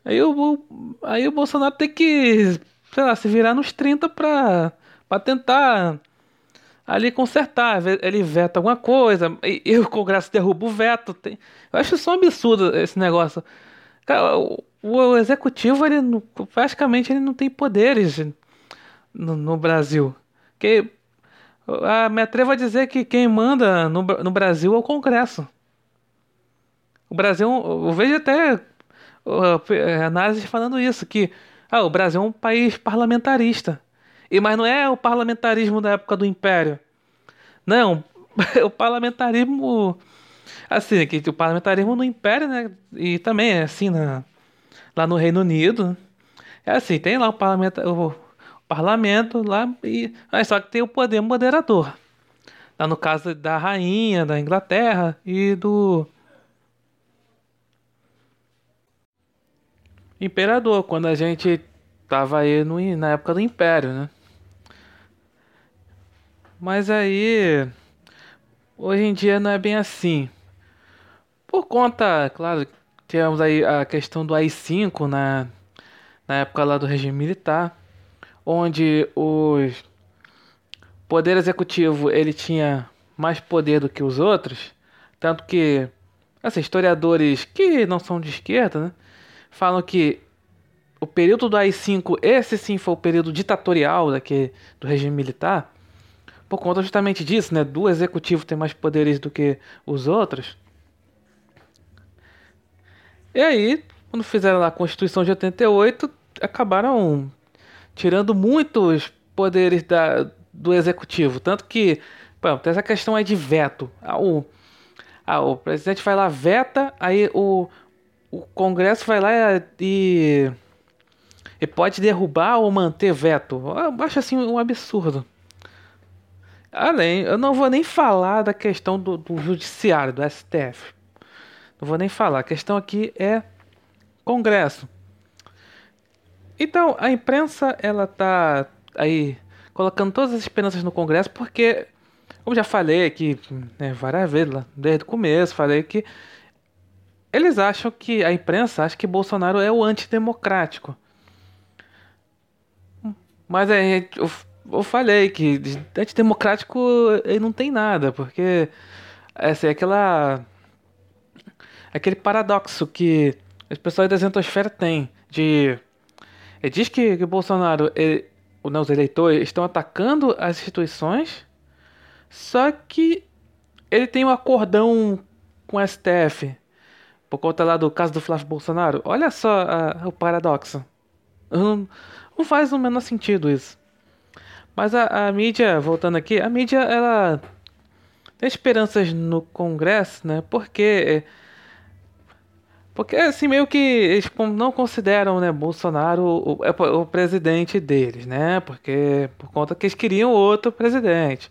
Aí 0.04 0.20
o, 0.20 0.98
aí 1.02 1.26
o 1.26 1.32
Bolsonaro 1.32 1.74
tem 1.74 1.88
que, 1.88 2.60
sei 2.92 3.04
lá, 3.04 3.16
se 3.16 3.28
virar 3.28 3.54
nos 3.54 3.72
30 3.72 4.08
pra, 4.10 4.72
pra 5.08 5.20
tentar 5.20 6.00
ali 6.86 7.10
consertar. 7.10 7.82
Ele 8.02 8.22
veta 8.22 8.58
alguma 8.58 8.76
coisa, 8.76 9.36
e, 9.42 9.62
e 9.64 9.78
o 9.78 9.88
Congresso 9.88 10.30
derruba 10.32 10.66
o 10.66 10.70
veto. 10.70 11.12
Tem, 11.12 11.38
eu 11.72 11.78
acho 11.78 11.94
isso 11.96 12.10
um 12.10 12.14
absurdo 12.14 12.76
esse 12.76 12.98
negócio. 12.98 13.42
Cara, 14.04 14.38
o, 14.38 14.64
o 14.82 15.16
executivo, 15.16 15.84
ele 15.84 15.96
praticamente 16.54 17.12
ele 17.12 17.20
não 17.20 17.34
tem 17.34 17.50
poderes 17.50 18.24
no, 19.12 19.36
no 19.36 19.56
Brasil. 19.56 20.14
Que, 20.58 20.88
ah, 21.66 22.08
me 22.08 22.22
atrevo 22.22 22.52
a 22.52 22.56
dizer 22.56 22.86
que 22.86 23.04
quem 23.04 23.26
manda 23.26 23.88
no, 23.88 24.02
no 24.02 24.30
Brasil 24.30 24.74
é 24.74 24.78
o 24.78 24.82
Congresso. 24.82 25.46
O 27.08 27.14
Brasil, 27.14 27.48
eu 27.48 27.92
vejo 27.92 28.16
até 28.16 28.54
uh, 28.54 30.04
análises 30.04 30.44
falando 30.44 30.78
isso, 30.78 31.06
que 31.06 31.30
ah, 31.70 31.82
o 31.82 31.90
Brasil 31.90 32.22
é 32.22 32.24
um 32.24 32.32
país 32.32 32.76
parlamentarista. 32.76 33.80
E 34.30 34.40
mas 34.40 34.56
não 34.56 34.66
é 34.66 34.88
o 34.88 34.96
parlamentarismo 34.96 35.80
da 35.80 35.92
época 35.92 36.16
do 36.16 36.24
Império. 36.24 36.78
Não, 37.66 38.04
o 38.64 38.70
parlamentarismo 38.70 39.98
assim, 40.68 41.06
que 41.06 41.22
o 41.28 41.32
parlamentarismo 41.32 41.96
no 41.96 42.04
Império, 42.04 42.48
né? 42.48 42.70
E 42.94 43.18
também 43.18 43.50
é 43.50 43.62
assim 43.62 43.90
na, 43.90 44.24
lá 44.94 45.06
no 45.06 45.16
Reino 45.16 45.40
Unido. 45.40 45.96
É 46.64 46.72
assim, 46.72 46.98
tem 46.98 47.18
lá 47.18 47.28
o 47.28 47.32
parlamento, 47.32 47.80
o, 47.80 48.08
o 48.08 48.14
parlamento 48.68 49.42
lá 49.46 49.72
e 49.84 50.12
mas 50.30 50.48
só 50.48 50.60
que 50.60 50.70
tem 50.70 50.82
o 50.82 50.88
poder 50.88 51.20
moderador. 51.20 51.92
Lá 52.78 52.86
no 52.86 52.96
caso 52.96 53.34
da 53.34 53.56
rainha 53.58 54.26
da 54.26 54.38
Inglaterra 54.38 55.18
e 55.24 55.54
do 55.54 56.06
imperador, 60.20 60.82
quando 60.84 61.06
a 61.06 61.14
gente 61.14 61.60
tava 62.08 62.40
aí 62.40 62.64
no, 62.64 62.78
na 62.96 63.12
época 63.12 63.34
do 63.34 63.40
Império, 63.40 63.92
né? 63.92 64.10
Mas 66.58 66.88
aí, 66.88 67.68
hoje 68.78 69.02
em 69.02 69.12
dia 69.12 69.38
não 69.38 69.50
é 69.50 69.58
bem 69.58 69.76
assim. 69.76 70.30
Por 71.46 71.66
conta, 71.66 72.30
claro, 72.34 72.66
temos 73.06 73.42
aí 73.42 73.62
a 73.62 73.84
questão 73.84 74.24
do 74.24 74.34
AI-5 74.34 75.06
na, 75.06 75.46
na 76.26 76.36
época 76.36 76.64
lá 76.64 76.78
do 76.78 76.86
regime 76.86 77.12
militar, 77.12 77.78
onde 78.44 79.06
o 79.14 79.68
poder 81.06 81.36
executivo 81.36 82.10
ele 82.10 82.32
tinha 82.32 82.88
mais 83.18 83.38
poder 83.38 83.80
do 83.80 83.88
que 83.90 84.02
os 84.02 84.18
outros, 84.18 84.72
tanto 85.20 85.44
que 85.44 85.86
assim, 86.42 86.60
historiadores 86.60 87.44
que 87.44 87.84
não 87.84 87.98
são 87.98 88.18
de 88.18 88.30
esquerda, 88.30 88.80
né, 88.80 88.92
falam 89.50 89.82
que 89.82 90.20
o 90.98 91.06
período 91.06 91.50
do 91.50 91.56
AI-5, 91.58 92.18
esse 92.22 92.56
sim 92.56 92.78
foi 92.78 92.94
o 92.94 92.96
período 92.96 93.30
ditatorial 93.30 94.10
daqui, 94.10 94.50
do 94.80 94.88
regime 94.88 95.14
militar, 95.14 95.75
por 96.48 96.58
conta 96.58 96.82
justamente 96.82 97.24
disso, 97.24 97.54
né? 97.54 97.64
Do 97.64 97.88
executivo 97.88 98.46
ter 98.46 98.56
mais 98.56 98.72
poderes 98.72 99.18
do 99.18 99.30
que 99.30 99.58
os 99.84 100.06
outros. 100.06 100.56
E 103.34 103.40
aí, 103.40 103.84
quando 104.10 104.22
fizeram 104.22 104.62
a 104.62 104.70
Constituição 104.70 105.24
de 105.24 105.30
88, 105.30 106.10
acabaram 106.40 107.30
tirando 107.94 108.34
muitos 108.34 109.12
poderes 109.34 109.82
da, 109.82 110.30
do 110.52 110.72
executivo. 110.72 111.40
Tanto 111.40 111.64
que, 111.64 112.00
tem 112.62 112.70
essa 112.70 112.82
questão 112.82 113.16
aí 113.16 113.24
de 113.24 113.34
veto. 113.34 113.90
Ah, 114.00 114.18
o, 114.18 114.44
ah, 115.26 115.40
o 115.40 115.56
presidente 115.56 116.02
vai 116.02 116.14
lá, 116.14 116.28
veta, 116.28 116.94
aí 117.00 117.28
o, 117.34 117.68
o 118.30 118.42
Congresso 118.54 119.04
vai 119.04 119.20
lá 119.20 119.30
e, 119.80 120.50
e 121.60 121.66
pode 121.66 122.00
derrubar 122.00 122.58
ou 122.58 122.70
manter 122.70 123.12
veto. 123.12 123.60
Eu 123.76 124.04
acho 124.04 124.18
assim 124.18 124.36
um 124.36 124.58
absurdo. 124.58 125.24
Além, 126.76 127.22
eu 127.22 127.38
não 127.38 127.54
vou 127.54 127.70
nem 127.70 127.82
falar 127.82 128.42
da 128.42 128.52
questão 128.52 129.00
do, 129.00 129.16
do 129.16 129.38
judiciário, 129.38 130.12
do 130.12 130.22
STF. 130.22 130.94
Não 131.80 131.88
vou 131.88 131.96
nem 131.96 132.08
falar. 132.08 132.40
A 132.40 132.42
questão 132.42 132.76
aqui 132.76 133.14
é 133.16 133.42
Congresso. 134.22 134.86
Então, 136.58 136.94
a 136.98 137.10
imprensa, 137.10 137.74
ela 137.80 138.06
tá 138.06 138.66
aí 138.94 139.38
colocando 139.72 140.12
todas 140.12 140.34
as 140.34 140.40
esperanças 140.40 140.82
no 140.82 140.92
Congresso, 140.92 141.30
porque, 141.30 141.86
como 142.44 142.54
já 142.54 142.64
falei 142.64 143.06
aqui 143.06 143.40
né, 143.78 143.94
várias 143.94 144.30
vezes, 144.30 144.52
desde 144.76 145.02
o 145.02 145.06
começo, 145.06 145.54
falei 145.54 145.82
que 145.82 146.04
eles 147.32 147.58
acham 147.58 147.90
que, 147.90 148.22
a 148.22 148.30
imprensa 148.30 148.84
acha 148.84 148.96
que 148.96 149.06
Bolsonaro 149.06 149.60
é 149.60 149.72
o 149.72 149.82
antidemocrático. 149.82 150.94
Mas 153.48 153.70
aí, 153.70 154.10
eu 154.16 154.30
falei 154.82 155.30
que 155.30 155.60
antidemocrático 155.96 156.78
ele 157.24 157.40
não 157.40 157.52
tem 157.52 157.70
nada, 157.70 158.12
porque 158.12 158.68
essa 159.34 159.66
é 159.66 159.70
aquela 159.70 160.44
aquele 161.92 162.16
paradoxo 162.16 162.86
que 162.86 163.34
as 163.70 163.78
pessoas 163.78 164.08
da 164.08 164.16
Zentosfera 164.16 164.68
têm 164.68 165.08
de 165.30 165.78
ele 166.62 166.70
diz 166.70 166.88
que, 166.88 167.16
que 167.16 167.26
Bolsonaro 167.26 167.92
ele, 167.94 168.24
os 168.62 168.90
eleitores 168.90 169.42
estão 169.42 169.62
atacando 169.62 170.34
as 170.38 170.58
instituições, 170.58 171.46
só 172.28 172.72
que 172.72 173.24
ele 173.90 174.06
tem 174.06 174.24
um 174.24 174.30
acordão 174.30 175.18
com 175.66 175.76
o 175.76 175.86
STF 175.86 176.56
por 177.28 177.38
conta 177.38 177.64
lá 177.64 177.76
do 177.76 177.90
caso 177.90 178.12
do 178.12 178.20
Flávio 178.20 178.46
Bolsonaro. 178.46 179.02
Olha 179.04 179.30
só 179.30 179.62
a, 179.62 180.08
o 180.08 180.12
paradoxo. 180.12 180.84
Não, 181.50 181.88
não 182.36 182.44
faz 182.44 182.72
o 182.72 182.78
menor 182.78 183.00
sentido 183.00 183.50
isso. 183.50 183.78
Mas 184.76 184.94
a, 184.94 185.28
a 185.28 185.32
mídia, 185.32 185.80
voltando 185.80 186.16
aqui, 186.16 186.38
a 186.38 186.50
mídia 186.50 186.80
ela 186.80 187.40
tem 188.36 188.46
esperanças 188.46 189.12
no 189.12 189.40
Congresso, 189.40 190.26
né? 190.28 190.42
Porque 190.50 191.24
porque 192.94 193.16
assim 193.16 193.48
meio 193.48 193.66
que 193.66 193.78
eles 193.78 194.30
não 194.54 194.72
consideram, 194.72 195.40
né, 195.40 195.52
Bolsonaro 195.52 196.22
o, 196.22 196.64
é 196.64 196.70
o, 196.70 197.02
o 197.02 197.06
presidente 197.06 197.80
deles, 197.80 198.26
né? 198.26 198.60
Porque 198.60 199.30
por 199.38 199.50
conta 199.50 199.74
que 199.74 199.86
eles 199.86 199.94
queriam 199.94 200.32
outro 200.32 200.70
presidente. 200.70 201.50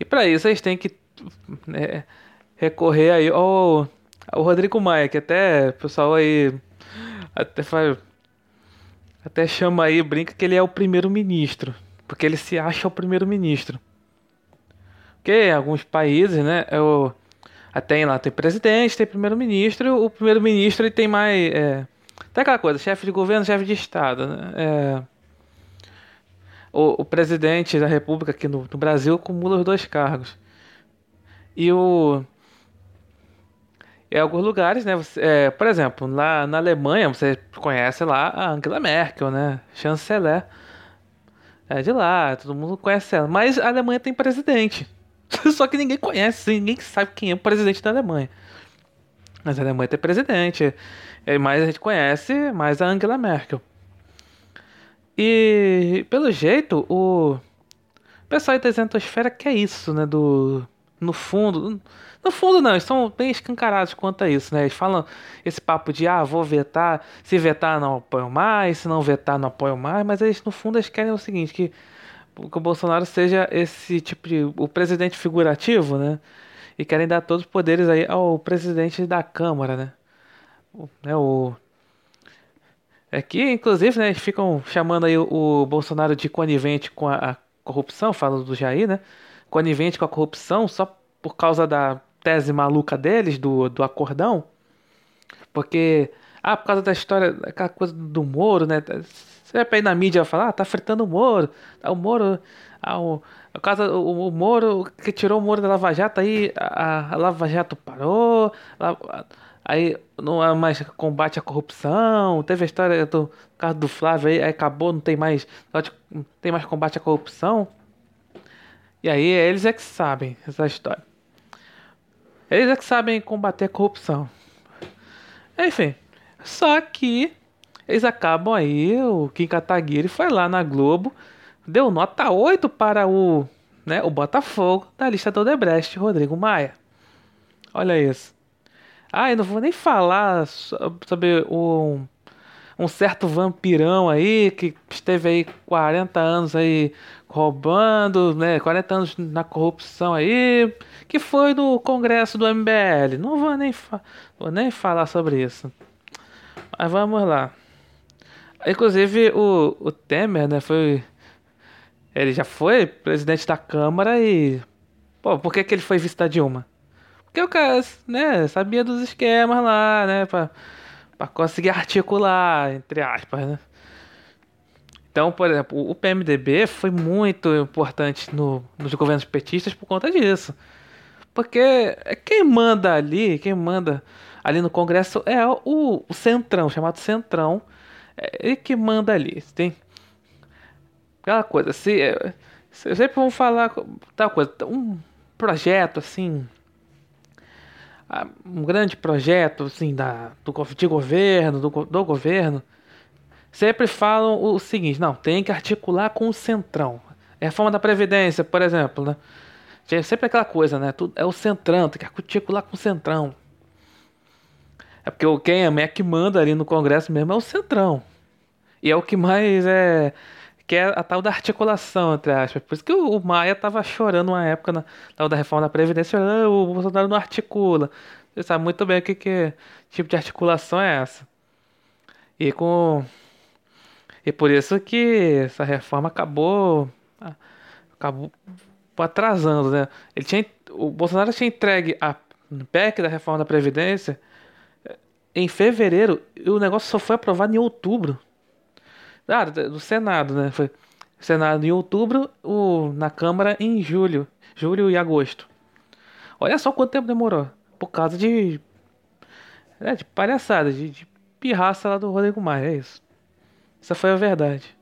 E 0.00 0.04
para 0.04 0.26
isso 0.26 0.48
eles 0.48 0.60
têm 0.60 0.76
que 0.76 0.94
né, 1.66 2.04
recorrer 2.56 3.10
aí 3.10 3.28
ao, 3.28 3.88
ao 4.28 4.42
Rodrigo 4.42 4.80
Maia, 4.80 5.08
que 5.08 5.18
até 5.18 5.70
o 5.70 5.72
pessoal 5.74 6.14
aí 6.14 6.52
até 7.34 7.62
faz 7.62 7.98
até 9.24 9.46
chama 9.46 9.84
aí, 9.84 10.02
brinca 10.02 10.32
que 10.34 10.44
ele 10.44 10.54
é 10.54 10.62
o 10.62 10.68
primeiro-ministro. 10.68 11.74
Porque 12.06 12.24
ele 12.24 12.36
se 12.36 12.58
acha 12.58 12.86
o 12.88 12.90
primeiro-ministro. 12.90 13.78
Porque 15.16 15.50
alguns 15.54 15.82
países, 15.82 16.44
né, 16.44 16.64
é 16.68 16.80
o, 16.80 17.12
Tem 17.86 18.04
lá, 18.04 18.18
tem 18.18 18.30
presidente, 18.30 18.96
tem 18.96 19.06
primeiro-ministro. 19.06 20.04
O 20.04 20.08
primeiro-ministro 20.08 20.86
ele 20.86 20.92
tem 20.92 21.08
mais. 21.08 21.52
É, 21.52 21.86
tem 22.32 22.42
aquela 22.42 22.58
coisa, 22.58 22.78
chefe 22.78 23.06
de 23.06 23.12
governo, 23.12 23.44
chefe 23.44 23.64
de 23.64 23.72
Estado. 23.72 24.26
Né? 24.26 24.52
É, 24.56 25.02
o, 26.72 27.02
o, 27.02 27.04
presidente 27.04 27.80
da 27.80 27.86
República 27.86 28.30
aqui 28.30 28.46
no, 28.46 28.68
no 28.70 28.78
Brasil 28.78 29.14
acumula 29.16 29.56
os 29.56 29.64
dois 29.64 29.84
cargos. 29.84 30.38
E 31.56 31.72
o. 31.72 32.22
Em 34.10 34.20
alguns 34.20 34.44
lugares, 34.44 34.84
né? 34.84 34.94
Você, 34.94 35.20
é, 35.20 35.50
por 35.50 35.66
exemplo, 35.66 36.06
lá 36.06 36.46
na 36.46 36.58
Alemanha, 36.58 37.08
você 37.08 37.36
conhece 37.56 38.04
lá 38.04 38.28
a 38.28 38.50
Angela 38.50 38.78
Merkel, 38.78 39.30
né? 39.30 39.60
Chanceler. 39.74 40.44
É 41.68 41.82
de 41.82 41.92
lá, 41.92 42.36
todo 42.36 42.54
mundo 42.54 42.76
conhece 42.76 43.16
ela. 43.16 43.26
Mas 43.26 43.58
a 43.58 43.68
Alemanha 43.68 43.98
tem 43.98 44.14
presidente. 44.14 44.86
Só 45.52 45.66
que 45.66 45.76
ninguém 45.76 45.96
conhece, 45.96 46.52
ninguém 46.52 46.76
sabe 46.76 47.10
quem 47.14 47.30
é 47.30 47.34
o 47.34 47.38
presidente 47.38 47.82
da 47.82 47.90
Alemanha. 47.90 48.30
Mas 49.44 49.58
a 49.58 49.62
Alemanha 49.62 49.88
tem 49.88 49.98
presidente. 49.98 50.74
É, 51.24 51.38
mais 51.38 51.62
a 51.62 51.66
gente 51.66 51.80
conhece 51.80 52.52
mais 52.52 52.80
a 52.80 52.86
Angela 52.86 53.18
Merkel. 53.18 53.60
E 55.18 56.04
pelo 56.10 56.30
jeito, 56.30 56.84
o 56.88 57.38
pessoal 58.28 58.58
da 58.58 58.68
Isentosfera 58.68 59.30
quer 59.30 59.54
isso, 59.54 59.92
né? 59.94 60.04
Do. 60.06 60.66
No 61.00 61.12
fundo. 61.12 61.80
No 62.24 62.30
fundo, 62.30 62.60
não, 62.60 62.72
eles 62.72 62.84
são 62.84 63.12
bem 63.16 63.30
escancarados 63.30 63.94
quanto 63.94 64.24
a 64.24 64.28
isso, 64.28 64.54
né? 64.54 64.62
Eles 64.62 64.72
falam 64.74 65.04
esse 65.44 65.60
papo 65.60 65.92
de, 65.92 66.08
ah, 66.08 66.24
vou 66.24 66.42
vetar, 66.42 67.04
se 67.22 67.38
vetar 67.38 67.78
não 67.80 67.96
apoio 67.98 68.28
mais, 68.30 68.78
se 68.78 68.88
não 68.88 69.00
vetar 69.02 69.38
não 69.38 69.48
apoio 69.48 69.76
mais, 69.76 70.04
mas 70.04 70.20
eles, 70.20 70.42
no 70.42 70.50
fundo, 70.50 70.76
eles 70.78 70.88
querem 70.88 71.12
o 71.12 71.18
seguinte, 71.18 71.52
que, 71.54 71.68
que 71.70 72.58
o 72.58 72.60
Bolsonaro 72.60 73.06
seja 73.06 73.48
esse 73.52 74.00
tipo 74.00 74.28
de, 74.28 74.44
o 74.56 74.68
presidente 74.68 75.16
figurativo, 75.16 75.98
né? 75.98 76.18
E 76.78 76.84
querem 76.84 77.06
dar 77.06 77.20
todos 77.22 77.44
os 77.44 77.50
poderes 77.50 77.88
aí 77.88 78.06
ao 78.08 78.38
presidente 78.38 79.06
da 79.06 79.22
Câmara, 79.22 79.76
né? 79.76 79.92
O, 80.74 80.88
né, 81.04 81.16
o 81.16 81.54
é 83.10 83.22
que, 83.22 83.50
inclusive, 83.50 83.98
né, 83.98 84.08
eles 84.08 84.18
ficam 84.18 84.62
chamando 84.66 85.06
aí 85.06 85.16
o, 85.16 85.26
o 85.62 85.66
Bolsonaro 85.66 86.16
de 86.16 86.28
conivente 86.28 86.90
com 86.90 87.08
a, 87.08 87.14
a 87.16 87.36
corrupção, 87.64 88.12
falando 88.12 88.44
do 88.44 88.54
Jair, 88.54 88.88
né? 88.88 89.00
Conivente 89.50 89.98
com 89.98 90.04
a 90.04 90.08
corrupção 90.08 90.66
só 90.68 90.96
por 91.22 91.36
causa 91.36 91.66
da 91.66 92.00
tese 92.26 92.52
maluca 92.52 92.98
deles, 92.98 93.38
do, 93.38 93.68
do 93.68 93.84
acordão, 93.84 94.44
porque, 95.52 96.12
ah, 96.42 96.56
por 96.56 96.66
causa 96.66 96.82
da 96.82 96.90
história, 96.90 97.36
aquela 97.44 97.68
coisa 97.68 97.92
do 97.92 98.24
Moro, 98.24 98.66
né? 98.66 98.82
Você 99.44 99.64
vai 99.64 99.78
ir 99.78 99.82
na 99.82 99.94
mídia 99.94 100.24
falar, 100.24 100.48
ah, 100.48 100.52
tá 100.52 100.64
fritando 100.64 101.04
o 101.04 101.06
Moro, 101.06 101.48
ah, 101.80 101.92
o 101.92 101.96
Moro, 101.96 102.38
ah, 102.82 102.98
o, 102.98 103.22
por 103.52 103.60
causa, 103.60 103.90
o, 103.92 104.28
o 104.28 104.30
Moro, 104.32 104.90
que 105.02 105.12
tirou 105.12 105.38
o 105.38 105.42
Moro 105.42 105.62
da 105.62 105.68
Lava 105.68 105.92
Jato, 105.94 106.20
aí 106.20 106.52
a, 106.56 107.14
a 107.14 107.16
Lava 107.16 107.48
Jato 107.48 107.76
parou, 107.76 108.52
aí 109.64 109.96
não 110.20 110.42
há 110.42 110.52
mais 110.54 110.80
combate 110.96 111.38
à 111.38 111.42
corrupção, 111.42 112.42
teve 112.42 112.64
a 112.64 112.66
história 112.66 113.06
do 113.06 113.30
caso 113.56 113.78
do 113.78 113.86
Flávio 113.88 114.28
aí, 114.28 114.42
aí 114.42 114.50
acabou, 114.50 114.92
não 114.92 115.00
tem 115.00 115.16
mais, 115.16 115.46
não 116.10 116.24
tem 116.40 116.50
mais 116.50 116.64
combate 116.64 116.98
à 116.98 117.00
corrupção. 117.00 117.68
E 119.02 119.08
aí 119.08 119.24
eles 119.24 119.64
é 119.64 119.72
que 119.72 119.82
sabem 119.82 120.36
essa 120.46 120.66
história. 120.66 121.02
Eles 122.50 122.68
é 122.68 122.76
que 122.76 122.84
sabem 122.84 123.20
combater 123.20 123.66
a 123.66 123.68
corrupção. 123.68 124.28
Enfim, 125.58 125.94
só 126.44 126.80
que 126.80 127.32
eles 127.88 128.04
acabam 128.04 128.54
aí, 128.54 129.00
o 129.02 129.28
Kim 129.28 129.46
Kataguiri 129.46 130.08
foi 130.08 130.28
lá 130.28 130.48
na 130.48 130.62
Globo, 130.62 131.12
deu 131.66 131.90
nota 131.90 132.30
8 132.30 132.68
para 132.68 133.06
o, 133.06 133.48
né, 133.84 134.02
o 134.02 134.10
Botafogo 134.10 134.86
da 134.98 135.08
lista 135.08 135.30
do 135.30 135.40
Odebrecht, 135.40 135.98
Rodrigo 135.98 136.36
Maia. 136.36 136.74
Olha 137.72 138.00
isso. 138.00 138.34
Ah, 139.12 139.30
eu 139.30 139.36
não 139.36 139.44
vou 139.44 139.60
nem 139.60 139.72
falar 139.72 140.46
sobre 140.46 141.44
o 141.48 142.00
um 142.78 142.88
certo 142.88 143.26
vampirão 143.26 144.08
aí 144.08 144.50
que 144.50 144.74
esteve 144.90 145.28
aí 145.28 145.46
40 145.64 146.20
anos 146.20 146.54
aí 146.54 146.92
roubando, 147.28 148.34
né, 148.34 148.60
40 148.60 148.94
anos 148.94 149.16
na 149.16 149.44
corrupção 149.44 150.14
aí, 150.14 150.74
que 151.08 151.18
foi 151.18 151.54
no 151.54 151.78
congresso 151.80 152.38
do 152.38 152.46
MBL. 152.46 153.18
Não 153.18 153.38
vou 153.38 153.56
nem, 153.56 153.74
vou 154.38 154.50
nem 154.50 154.70
falar 154.70 155.06
sobre 155.06 155.42
isso. 155.42 155.72
Mas 156.78 156.90
vamos 156.90 157.22
lá. 157.26 157.50
Inclusive 158.66 159.30
o, 159.34 159.76
o 159.80 159.92
Temer, 159.92 160.48
né, 160.48 160.60
foi 160.60 161.02
ele 162.14 162.32
já 162.32 162.44
foi 162.44 162.86
presidente 162.86 163.46
da 163.46 163.58
Câmara 163.58 164.18
e 164.18 164.60
pô, 165.20 165.38
por 165.38 165.52
que 165.52 165.62
que 165.62 165.74
ele 165.74 165.82
foi 165.82 165.98
visitar 165.98 166.28
Dilma? 166.28 166.66
Porque 167.26 167.42
o 167.42 167.48
cara, 167.48 167.84
né, 168.06 168.48
sabia 168.48 168.82
dos 168.82 169.02
esquemas 169.02 169.62
lá, 169.62 170.04
né, 170.06 170.24
pra 170.24 170.50
para 171.16 171.26
conseguir 171.26 171.70
articular, 171.76 172.72
entre 172.72 173.00
aspas, 173.00 173.46
né? 173.46 173.58
Então, 175.10 175.32
por 175.32 175.50
exemplo, 175.50 175.90
o 175.90 175.94
PMDB 175.94 176.66
foi 176.66 176.90
muito 176.90 177.54
importante 177.56 178.34
no, 178.34 178.62
nos 178.76 178.92
governos 178.92 179.24
petistas 179.24 179.72
por 179.72 179.86
conta 179.86 180.10
disso. 180.10 180.54
Porque 181.32 181.58
é 181.58 182.14
quem 182.14 182.44
manda 182.44 182.92
ali, 182.92 183.38
quem 183.38 183.54
manda 183.54 184.02
ali 184.44 184.60
no 184.60 184.68
Congresso 184.68 185.22
é 185.24 185.46
o, 185.46 186.04
o 186.06 186.14
Centrão, 186.14 186.68
chamado 186.68 186.98
Centrão. 186.98 187.62
É 188.14 188.46
ele 188.46 188.56
que 188.56 188.76
manda 188.76 189.14
ali. 189.14 189.42
Tem 189.54 189.74
aquela 191.22 191.42
coisa, 191.42 191.72
se, 191.72 191.98
se 192.70 192.94
sempre 192.94 193.16
vamos 193.16 193.34
falar 193.34 193.74
tal 194.14 194.30
coisa, 194.30 194.52
um 194.66 194.98
projeto 195.38 195.98
assim 195.98 196.46
um 198.44 198.62
grande 198.62 198.96
projeto 198.96 199.64
assim 199.64 199.94
da 199.94 200.30
do 200.44 200.52
de 200.76 200.86
governo 200.86 201.58
do, 201.58 201.84
do 201.84 202.04
governo 202.04 202.62
sempre 203.50 203.86
falam 203.86 204.42
o 204.42 204.58
seguinte 204.58 205.00
não 205.00 205.14
tem 205.14 205.42
que 205.42 205.50
articular 205.50 206.10
com 206.10 206.28
o 206.28 206.32
centrão. 206.32 207.00
É 207.40 207.48
a 207.48 207.52
forma 207.52 207.70
da 207.70 207.78
previdência 207.78 208.44
por 208.44 208.62
exemplo 208.62 209.04
né? 209.04 209.16
É 209.90 210.02
sempre 210.02 210.26
aquela 210.26 210.44
coisa 210.44 210.78
né? 210.78 210.92
Tudo, 210.92 211.12
é 211.16 211.24
o 211.24 211.32
centrão 211.32 211.88
tem 211.88 211.98
que 211.98 212.06
articular 212.06 212.62
com 212.62 212.74
o 212.74 212.78
centrão. 212.78 213.34
É 215.04 215.10
porque 215.10 215.26
quem 215.44 215.64
é 215.64 215.88
que 215.88 216.02
manda 216.02 216.40
ali 216.40 216.54
no 216.54 216.64
congresso 216.64 217.12
mesmo 217.12 217.32
é 217.32 217.36
o 217.36 217.40
centrão. 217.40 218.02
E 218.82 218.90
é 218.90 218.96
o 218.96 219.02
que 219.02 219.16
mais 219.16 219.64
é 219.66 220.12
que 220.66 220.76
é 220.76 220.86
a 220.86 221.02
tal 221.02 221.22
da 221.22 221.30
articulação, 221.30 222.14
entre 222.14 222.32
aspas. 222.32 222.62
Por 222.62 222.74
isso 222.74 222.84
que 222.84 222.92
o, 222.92 223.20
Maia 223.20 223.54
tava 223.54 223.82
chorando 223.82 224.30
uma 224.30 224.44
época 224.44 224.72
na 224.72 224.84
tal 225.14 225.28
da 225.28 225.36
reforma 225.36 225.66
da 225.66 225.70
Previdência, 225.70 226.18
ah, 226.18 226.48
o 226.48 226.66
Bolsonaro 226.74 227.08
não 227.08 227.16
articula. 227.16 227.90
Você 228.34 228.42
sabe 228.42 228.64
muito 228.64 228.84
bem 228.84 228.98
o 228.98 229.02
que, 229.02 229.14
que 229.14 229.52
tipo 229.90 230.08
de 230.08 230.16
articulação 230.16 230.80
é 230.80 231.02
essa. 231.02 231.26
E 232.38 232.52
com. 232.52 233.04
E 234.24 234.32
por 234.32 234.50
isso 234.50 234.78
que 234.80 235.42
essa 235.44 235.64
reforma 235.64 236.08
acabou. 236.08 236.90
acabou 237.94 238.30
atrasando, 238.98 239.70
né? 239.70 239.88
Ele 240.14 240.24
tinha, 240.26 240.44
o 240.70 240.90
Bolsonaro 240.90 241.32
tinha 241.32 241.48
entregue 241.48 241.96
a 242.00 242.14
PEC 242.72 243.02
da 243.02 243.08
reforma 243.08 243.38
da 243.38 243.44
Previdência 243.44 244.18
em 245.34 245.48
fevereiro 245.48 246.22
e 246.34 246.48
o 246.48 246.58
negócio 246.58 246.88
só 246.88 246.98
foi 246.98 247.16
aprovado 247.16 247.54
em 247.54 247.58
outubro. 247.58 248.18
Ah, 249.28 249.44
do 249.44 249.80
Senado, 249.80 250.34
né? 250.34 250.50
Foi 250.50 250.70
Senado 251.18 251.64
em 251.64 251.72
outubro, 251.72 252.30
o, 252.42 252.92
na 252.94 253.10
Câmara 253.10 253.56
em 253.58 253.82
julho. 253.82 254.26
Julho 254.54 254.90
e 254.90 254.96
agosto. 254.96 255.48
Olha 256.38 256.58
só 256.58 256.70
quanto 256.72 256.90
tempo 256.90 257.06
demorou. 257.06 257.48
Por 257.78 257.88
causa 257.88 258.16
de. 258.16 258.60
É, 259.80 259.94
de 259.94 260.04
palhaçada, 260.04 260.72
de, 260.72 260.90
de 260.90 261.06
pirraça 261.40 261.88
lá 261.88 261.98
do 261.98 262.10
Rodrigo 262.10 262.40
Maia, 262.40 262.66
é 262.66 262.76
isso. 262.76 263.02
Essa 263.82 263.94
foi 263.94 264.10
a 264.10 264.16
verdade. 264.16 264.76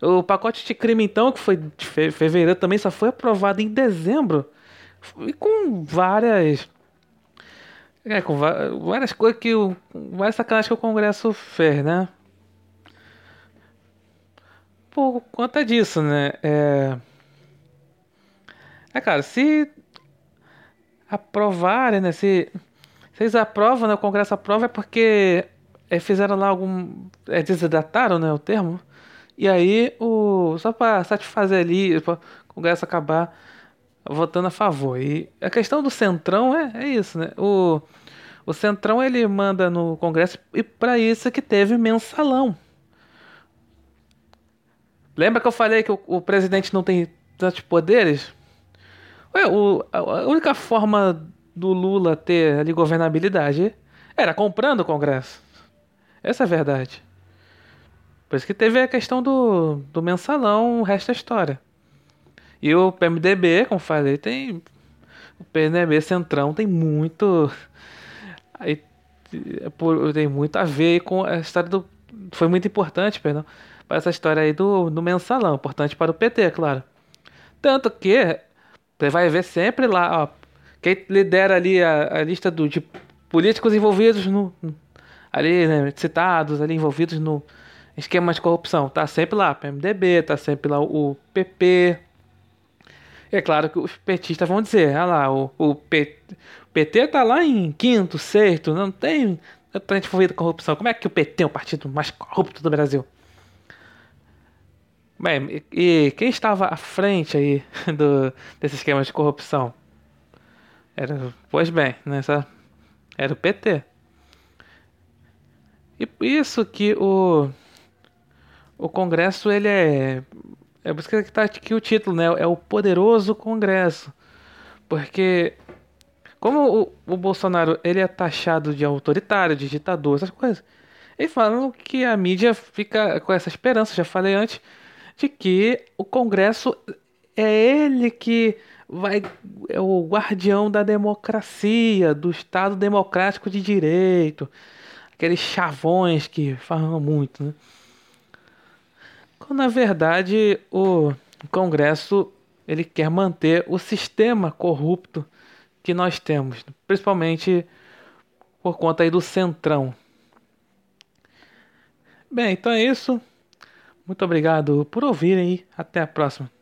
O 0.00 0.22
pacote 0.22 0.64
de 0.64 0.74
crime, 0.74 1.04
então, 1.04 1.32
que 1.32 1.40
foi 1.40 1.56
de 1.56 1.86
fevereiro, 1.86 2.54
também 2.54 2.78
só 2.78 2.90
foi 2.90 3.08
aprovado 3.08 3.60
em 3.60 3.68
dezembro. 3.68 4.48
E 5.18 5.32
com 5.32 5.82
várias. 5.82 6.68
É, 8.04 8.20
com 8.20 8.36
várias 8.36 9.12
coisas 9.12 9.38
que 9.40 9.54
o. 9.54 9.76
Várias 9.92 10.36
sacanagens 10.36 10.68
que 10.68 10.74
o 10.74 10.76
Congresso 10.76 11.32
fez, 11.32 11.84
né? 11.84 12.08
Por 14.96 15.20
conta 15.30 15.62
disso, 15.62 16.00
né? 16.00 16.32
É, 16.42 16.96
é 18.94 19.00
cara, 19.02 19.20
se 19.20 19.70
aprovarem, 21.10 22.00
né? 22.00 22.12
Se, 22.12 22.50
se 23.12 23.36
aprovam, 23.36 23.88
né? 23.88 23.92
O 23.92 23.98
Congresso 23.98 24.32
aprova 24.32 24.64
é 24.64 24.68
porque 24.68 25.44
é, 25.90 26.00
fizeram 26.00 26.34
lá 26.34 26.48
algum. 26.48 27.08
É, 27.28 27.42
desidataram, 27.42 28.18
né? 28.18 28.32
O 28.32 28.38
termo. 28.38 28.80
E 29.36 29.46
aí, 29.46 29.94
o, 30.00 30.56
só 30.58 30.72
para 30.72 31.04
satisfazer 31.04 31.60
ali, 31.60 32.00
para 32.00 32.14
o 32.14 32.18
Congresso 32.48 32.86
acabar 32.86 33.36
votando 34.08 34.48
a 34.48 34.50
favor. 34.50 34.98
E 34.98 35.28
a 35.42 35.50
questão 35.50 35.82
do 35.82 35.90
Centrão 35.90 36.56
é, 36.56 36.72
é 36.74 36.88
isso, 36.88 37.18
né? 37.18 37.32
O, 37.36 37.82
o 38.46 38.54
Centrão 38.54 39.02
ele 39.02 39.26
manda 39.26 39.68
no 39.68 39.98
Congresso 39.98 40.38
e 40.54 40.62
para 40.62 40.98
isso 40.98 41.30
que 41.30 41.42
teve 41.42 41.76
mensalão. 41.76 42.56
Lembra 45.16 45.40
que 45.40 45.46
eu 45.46 45.52
falei 45.52 45.82
que 45.82 45.90
o, 45.90 45.98
o 46.06 46.20
presidente 46.20 46.74
não 46.74 46.82
tem 46.82 47.08
tantos 47.38 47.60
poderes? 47.60 48.32
Ué, 49.34 49.46
o, 49.46 49.84
a, 49.92 50.26
única 50.26 50.54
forma 50.54 51.26
do 51.54 51.72
Lula 51.72 52.14
ter 52.14 52.58
ali 52.58 52.72
governabilidade 52.72 53.74
era 54.16 54.34
comprando 54.34 54.80
o 54.80 54.84
Congresso. 54.84 55.40
Essa 56.22 56.42
é 56.42 56.46
a 56.46 56.48
verdade. 56.48 57.02
Por 58.28 58.36
isso 58.36 58.46
que 58.46 58.54
teve 58.54 58.80
a 58.80 58.88
questão 58.88 59.22
do, 59.22 59.82
do 59.92 60.02
mensalão, 60.02 60.80
o 60.80 60.82
resto 60.82 61.08
da 61.08 61.12
história. 61.12 61.60
E 62.60 62.74
o 62.74 62.90
PMDB, 62.92 63.66
como 63.66 63.78
falei, 63.78 64.18
tem. 64.18 64.62
O 65.38 65.44
PMDB 65.44 66.00
Centrão 66.00 66.52
tem 66.52 66.66
muito. 66.66 67.50
Aí, 68.58 68.82
tem 70.14 70.26
muito 70.26 70.56
a 70.56 70.64
ver 70.64 71.00
com 71.00 71.24
a 71.24 71.36
história 71.36 71.68
do. 71.68 71.86
Foi 72.32 72.48
muito 72.48 72.66
importante, 72.66 73.20
perdão, 73.20 73.44
para 73.86 73.98
essa 73.98 74.10
história 74.10 74.42
aí 74.42 74.52
do, 74.52 74.90
do 74.90 75.02
mensalão. 75.02 75.54
Importante 75.54 75.96
para 75.96 76.10
o 76.10 76.14
PT, 76.14 76.50
claro. 76.52 76.82
Tanto 77.60 77.90
que 77.90 78.38
você 78.98 79.10
vai 79.10 79.28
ver 79.28 79.42
sempre 79.42 79.86
lá, 79.86 80.22
ó, 80.22 80.28
quem 80.80 81.04
lidera 81.08 81.56
ali 81.56 81.82
a, 81.82 82.18
a 82.18 82.24
lista 82.24 82.50
do, 82.50 82.68
de 82.68 82.80
políticos 83.28 83.74
envolvidos 83.74 84.26
no. 84.26 84.52
Ali, 85.32 85.66
né, 85.66 85.92
citados, 85.94 86.62
ali 86.62 86.74
envolvidos 86.74 87.18
no 87.18 87.42
esquema 87.96 88.32
de 88.32 88.40
corrupção. 88.40 88.88
Tá 88.88 89.06
sempre 89.06 89.36
lá, 89.36 89.54
PMDB, 89.54 90.22
tá 90.22 90.36
sempre 90.36 90.70
lá 90.70 90.80
o 90.80 91.16
PP. 91.34 91.98
É 93.30 93.42
claro 93.42 93.68
que 93.68 93.78
os 93.78 93.96
petistas 93.98 94.48
vão 94.48 94.62
dizer, 94.62 94.96
ah 94.96 95.04
lá, 95.04 95.32
o, 95.32 95.50
o 95.58 95.74
PT 95.74 97.08
tá 97.08 97.22
lá 97.22 97.44
em 97.44 97.72
quinto, 97.72 98.18
sexto, 98.18 98.72
não 98.72 98.90
tem 98.90 99.38
tá 99.86 99.98
envolvido 99.98 100.32
com 100.32 100.44
corrupção. 100.44 100.76
Como 100.76 100.88
é 100.88 100.94
que 100.94 101.06
o 101.06 101.10
PT 101.10 101.42
é 101.42 101.46
o 101.46 101.50
partido 101.50 101.88
mais 101.88 102.10
corrupto 102.10 102.62
do 102.62 102.70
Brasil? 102.70 103.04
Bem, 105.18 105.62
e, 105.72 106.12
quem 106.16 106.28
estava 106.28 106.66
à 106.66 106.76
frente 106.76 107.36
aí 107.36 107.64
do, 107.96 108.32
desse 108.60 108.76
esquema 108.76 109.02
de 109.02 109.12
corrupção? 109.12 109.72
Era, 110.96 111.32
pois 111.50 111.70
bem, 111.70 111.94
nessa, 112.04 112.46
era 113.16 113.32
o 113.32 113.36
PT. 113.36 113.82
E 115.98 116.08
isso 116.20 116.64
que 116.64 116.94
o, 116.94 117.50
o 118.76 118.88
Congresso 118.88 119.50
ele 119.50 119.68
é 119.68 120.22
é 120.86 120.92
por 120.92 121.00
isso 121.00 121.08
que 121.08 121.16
está 121.16 121.42
aqui 121.42 121.74
o 121.74 121.80
título, 121.80 122.14
né? 122.14 122.26
É 122.38 122.46
o 122.46 122.56
poderoso 122.56 123.34
Congresso. 123.34 124.12
Porque 124.88 125.54
como 126.38 126.92
o, 127.06 127.12
o 127.14 127.16
Bolsonaro 127.16 127.76
ele 127.82 127.98
é 127.98 128.06
taxado 128.06 128.72
de 128.72 128.84
autoritário, 128.84 129.56
de 129.56 129.68
ditador, 129.68 130.14
essas 130.14 130.30
coisas, 130.30 130.62
eles 131.18 131.32
falam 131.32 131.72
que 131.72 132.04
a 132.04 132.16
mídia 132.16 132.54
fica 132.54 133.18
com 133.18 133.32
essa 133.32 133.48
esperança, 133.48 133.96
já 133.96 134.04
falei 134.04 134.34
antes, 134.34 134.60
de 135.16 135.28
que 135.28 135.84
o 135.96 136.04
Congresso 136.04 136.76
é 137.36 137.52
ele 137.52 138.10
que 138.10 138.56
vai 138.88 139.22
é 139.68 139.80
o 139.80 140.06
guardião 140.06 140.70
da 140.70 140.82
democracia, 140.82 142.14
do 142.14 142.30
Estado 142.30 142.76
democrático 142.76 143.50
de 143.50 143.60
direito, 143.60 144.48
aqueles 145.12 145.40
chavões 145.40 146.26
que 146.26 146.54
falam 146.56 147.00
muito, 147.00 147.42
né? 147.42 147.54
Quando 149.38 149.58
na 149.58 149.68
verdade 149.68 150.60
o 150.70 151.12
Congresso 151.50 152.32
ele 152.66 152.84
quer 152.84 153.10
manter 153.10 153.64
o 153.68 153.78
sistema 153.78 154.50
corrupto 154.50 155.24
que 155.82 155.94
nós 155.94 156.18
temos, 156.18 156.64
principalmente 156.86 157.64
por 158.62 158.76
conta 158.76 159.04
aí 159.04 159.10
do 159.10 159.20
centrão. 159.20 159.94
Bem, 162.30 162.52
então 162.52 162.72
é 162.72 162.82
isso. 162.82 163.20
Muito 164.06 164.24
obrigado 164.24 164.84
por 164.86 165.04
ouvirem 165.04 165.54
e 165.54 165.66
até 165.76 166.00
a 166.00 166.06
próxima. 166.06 166.55